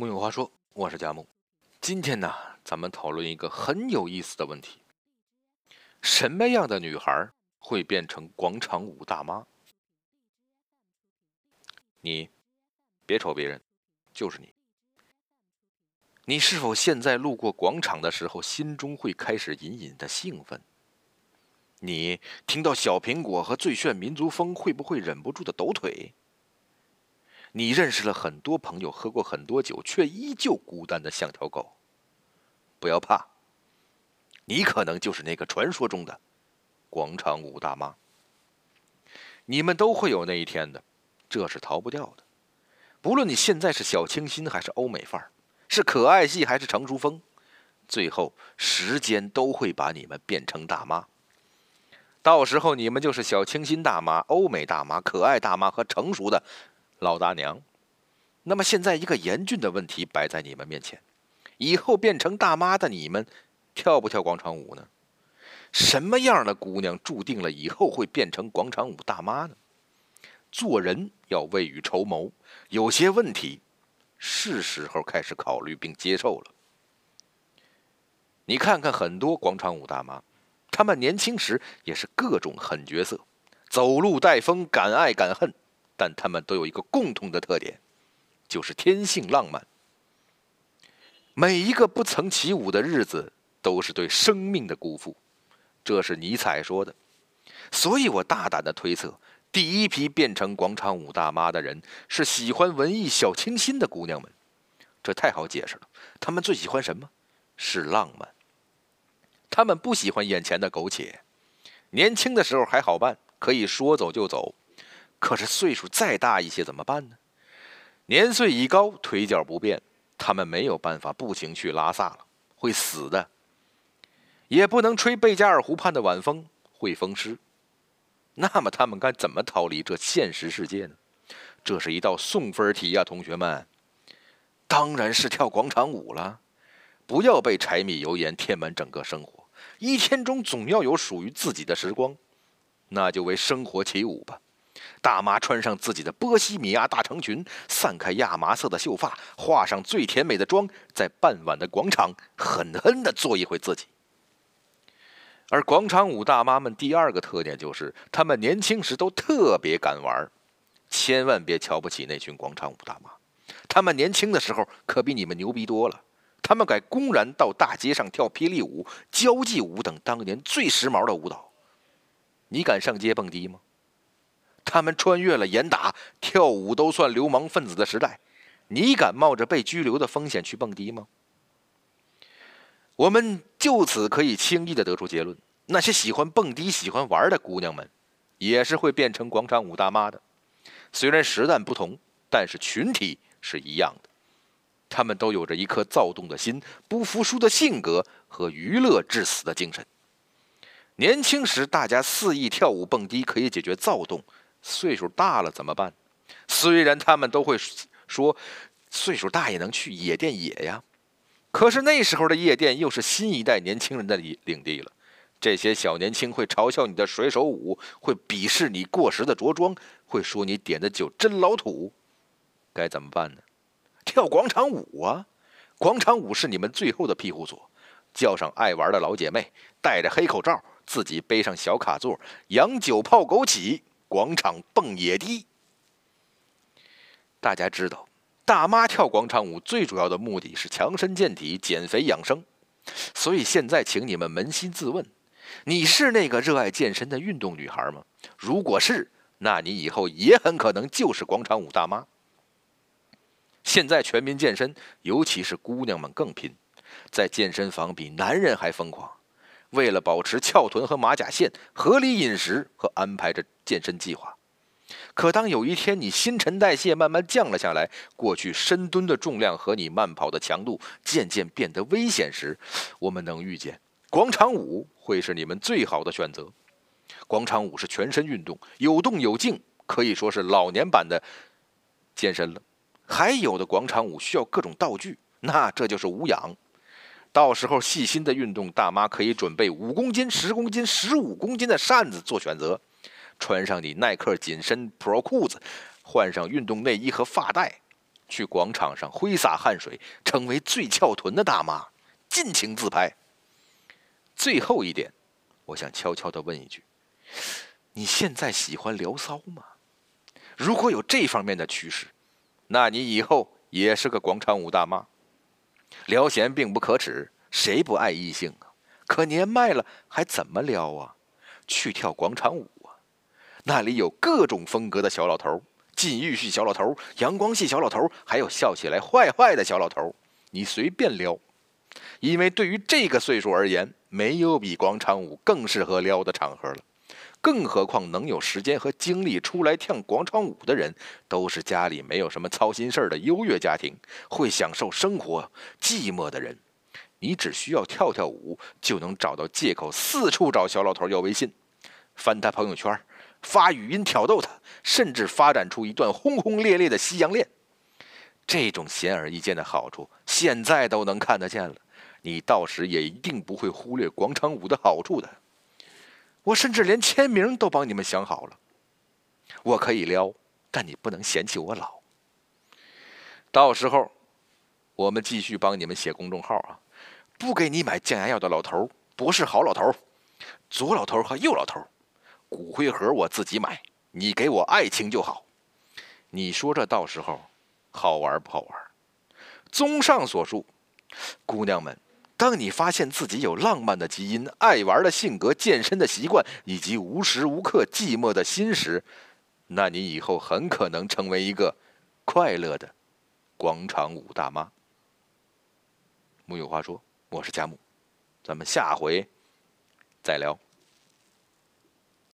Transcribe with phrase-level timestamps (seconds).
[0.00, 1.28] 木有话说，我是佳木。
[1.78, 2.32] 今天呢，
[2.64, 4.80] 咱们讨论一个很有意思的问题：
[6.00, 7.28] 什么样的女孩
[7.58, 9.46] 会变成广场舞大妈？
[12.00, 12.30] 你
[13.04, 13.60] 别瞅别人，
[14.14, 14.54] 就是你。
[16.24, 20.58] 你是否现在路过广场的时候，心中会开始隐隐的兴奋？
[21.80, 26.14] 你听到小苹果和最炫民族风，会不会忍不住的抖腿？
[27.52, 31.72] 你认识了很多朋友，喝过很多酒，却依旧孤单的像条狗。
[32.78, 33.26] 不要怕，
[34.44, 36.20] 你可能就是那个传说中的
[36.88, 37.96] 广场舞大妈。
[39.46, 40.82] 你们都会有那一天的，
[41.28, 42.22] 这是逃不掉的。
[43.00, 45.32] 不论你现在是小清新还是欧美范儿，
[45.68, 47.20] 是可爱系还是成熟风，
[47.88, 51.06] 最后时间都会把你们变成大妈。
[52.22, 56.44] 到时候你们就是小清新大妈、欧美大妈、可爱大妈和成熟的。
[57.00, 57.62] 老大娘，
[58.42, 61.00] 那么现在一个严峻的问题摆在你们面前：
[61.56, 63.26] 以后变成大妈的你们，
[63.74, 64.86] 跳不跳广场舞呢？
[65.72, 69.56] 什么样的姑娘注定了以后会变成广场舞大妈呢？
[70.52, 72.32] 做人要未雨绸缪，
[72.68, 73.60] 有些问题
[74.18, 76.52] 是时候开始考虑并接受了。
[78.44, 80.22] 你看看很多广场舞大妈，
[80.70, 83.18] 她们年轻时也是各种狠角色，
[83.70, 85.54] 走路带风，敢爱敢恨。
[86.00, 87.78] 但他们都有一个共同的特点，
[88.48, 89.66] 就是天性浪漫。
[91.34, 95.14] 每一个不曾起舞的日子，都是对生命的辜负，
[95.84, 96.94] 这是尼采说的。
[97.70, 99.20] 所以我大胆的推测，
[99.52, 104.32] 第一批变成广场舞大妈的人，是喜欢文艺小清新的姑娘们。
[105.02, 105.82] 这太好解释了，
[106.18, 107.10] 他们最喜欢什么？
[107.58, 108.26] 是浪漫。
[109.50, 111.20] 他们不喜欢眼前的苟且。
[111.90, 114.54] 年轻的时候还好办，可以说走就走。
[115.20, 117.16] 可是岁数再大一些怎么办呢？
[118.06, 119.80] 年岁已高，腿脚不便，
[120.18, 122.18] 他们没有办法步行去拉萨了，
[122.56, 123.30] 会死的。
[124.48, 127.38] 也不能吹贝加尔湖畔的晚风，会风湿。
[128.34, 130.96] 那么他们该怎么逃离这现实世界呢？
[131.62, 133.64] 这是一道送分题呀，同学们。
[134.66, 136.40] 当然是跳广场舞了。
[137.06, 139.44] 不要被柴米油盐填满整个生活，
[139.78, 142.16] 一天中总要有属于自己的时光，
[142.88, 144.40] 那就为生活起舞吧。
[145.00, 153.86] 大妈穿上自己的波西米亚大长裙，散开亚麻色的秀发，化上最甜美的妆，在傍晚的广场狠狠地做一回自己。
[155.48, 160.30] 而广场舞大妈们第二个特点就是，她们年轻时都特别敢玩，
[160.88, 163.10] 千万别瞧不起那群广场舞大妈，
[163.68, 166.02] 她们年轻的时候可比你们牛逼多了。
[166.42, 171.50] 她们敢公然到大街上跳霹雳舞、交际舞等当年最时髦的舞蹈，
[172.48, 173.60] 你敢上街蹦迪吗？
[174.70, 178.20] 他们穿越了严打、跳舞都算流氓分子的时代，
[178.68, 181.08] 你敢冒着被拘留的风险去蹦迪吗？
[182.94, 185.36] 我们就此可以轻易的得出结论：
[185.66, 187.90] 那些喜欢蹦迪、喜欢玩的姑娘们，
[188.38, 190.22] 也是会变成广场舞大妈的。
[190.92, 191.98] 虽然时代不同，
[192.30, 194.08] 但是群体是一样的。
[194.88, 199.84] 他们都有着一颗躁动的心、不服输的性格和娱乐至死的精神。
[200.96, 204.22] 年轻时，大家肆意跳舞蹦迪可以解决躁动。
[204.62, 205.92] 岁数大了怎么办？
[206.46, 207.56] 虽然他们都会
[208.06, 208.36] 说，
[208.90, 210.82] 岁数大也能去夜店野呀，
[211.50, 214.92] 可是那时候的夜店又是新一代年轻人的领领地了。
[215.40, 221.92] 这些小年轻会嘲笑你的水手舞，会鄙视你过时的着装，会说你点的酒真老土。
[222.72, 223.40] 该怎么办呢？
[224.04, 225.26] 跳广场舞啊！
[225.78, 227.70] 广场舞是你们最后的庇护所。
[228.12, 233.80] 叫上爱玩的老姐妹，戴着黑口罩，自己背上小卡座，洋酒泡枸杞。
[234.10, 235.46] 广场蹦野迪，
[237.38, 238.08] 大家知道，
[238.44, 242.42] 大妈跳广场舞最主要的目的是强身健体、减肥养生。
[243.14, 245.06] 所以现在，请你们扪心自问：
[245.62, 248.02] 你是那个热爱健身的运动女孩吗？
[248.36, 252.04] 如果是，那你以后也很可能就是广场舞大妈。
[253.62, 256.52] 现在全民健身，尤其是姑娘们更拼，
[257.12, 259.08] 在健身房比男人还疯狂。
[259.70, 264.36] 为了保持翘臀和马甲线，合理饮食和安排着健身计划。
[265.14, 272.58] 可当有一天你新陈代谢慢慢降了下来，过去深蹲的重量和你慢跑的强度渐渐变得危险时，
[272.98, 276.48] 我们能预见广场舞会是你们最好的选择。
[277.28, 281.22] 广场舞是全身运动，有动有静，可以说是老年版的
[282.16, 282.60] 健身了。
[283.06, 286.56] 还有的广场舞需要各种道具，那这就是无氧。
[287.32, 292.80] 到时候细心的运动大妈可以准备五公斤、十公斤、十五公斤的扇子做选择，
[293.38, 295.60] 穿上你耐克紧身 Pro 裤子，
[296.02, 297.80] 换上运动内衣和发带，
[298.28, 301.86] 去广场上挥洒汗水，成为最翘臀的大妈，
[302.28, 303.14] 尽情自拍。
[304.34, 305.12] 最后一点，
[305.66, 306.82] 我想悄悄的问一句：
[307.92, 309.62] 你现在喜欢聊骚吗？
[310.56, 312.08] 如果有这方面的趋势，
[312.66, 315.06] 那你以后也是个广场舞大妈。
[316.06, 318.72] 撩闲并不可耻，谁不爱异性啊？
[319.06, 321.14] 可年迈了还怎么撩啊？
[321.66, 322.98] 去跳广场舞啊！
[323.64, 325.62] 那里有各种风格的小老头。
[325.96, 330.14] 禁欲系小老头、阳光系小老头，还有笑起来坏坏的小老头，
[330.50, 331.38] 你随便撩。
[332.20, 336.76] 因为对于这个岁数而言，没有比广场舞更适合撩的场合了。
[337.40, 340.94] 更何况能有时间和精力出来跳广场舞的人，
[341.28, 343.94] 都是家里没有什么操心事儿的优越家庭，
[344.28, 346.58] 会享受生活、寂寞的人。
[347.18, 351.52] 你只需要跳跳舞，就能找到借口四处找小老头要微信，
[352.14, 352.98] 翻他朋友圈。
[353.42, 354.50] 发语音挑逗他，
[354.82, 357.48] 甚至发展出一段轰轰烈烈的西洋恋。
[358.46, 361.74] 这种显而易见的好处，现在都能看得见了。
[362.20, 365.28] 你到时也一定不会忽略广场舞的好处的。
[366.42, 368.56] 我甚至连签名都帮你们想好了。
[369.62, 370.32] 我可以撩，
[370.70, 372.00] 但你不能嫌弃我老。
[373.50, 374.10] 到时候，
[374.94, 376.78] 我们继续帮你们写公众号啊！
[377.38, 379.92] 不给你买降压药的老头，不是好老头，
[380.68, 381.80] 左老头和右老头。
[382.48, 385.44] 骨灰盒我自己买，你给我爱情就好。
[386.30, 387.40] 你说这到时候
[387.90, 388.80] 好玩不好玩？
[389.70, 390.64] 综上所述，
[391.46, 391.96] 姑娘们，
[392.40, 399.04] 当你发现自己有浪漫的基因、爱玩的性格、健身的习惯，以及无时无刻寂寞的心时，
[399.66, 401.76] 那你以后很可能成为一个
[402.24, 402.94] 快乐的
[403.58, 404.72] 广场舞大妈。
[406.46, 407.78] 木有话说，我是佳木，
[408.42, 409.28] 咱们下回
[410.22, 410.58] 再聊。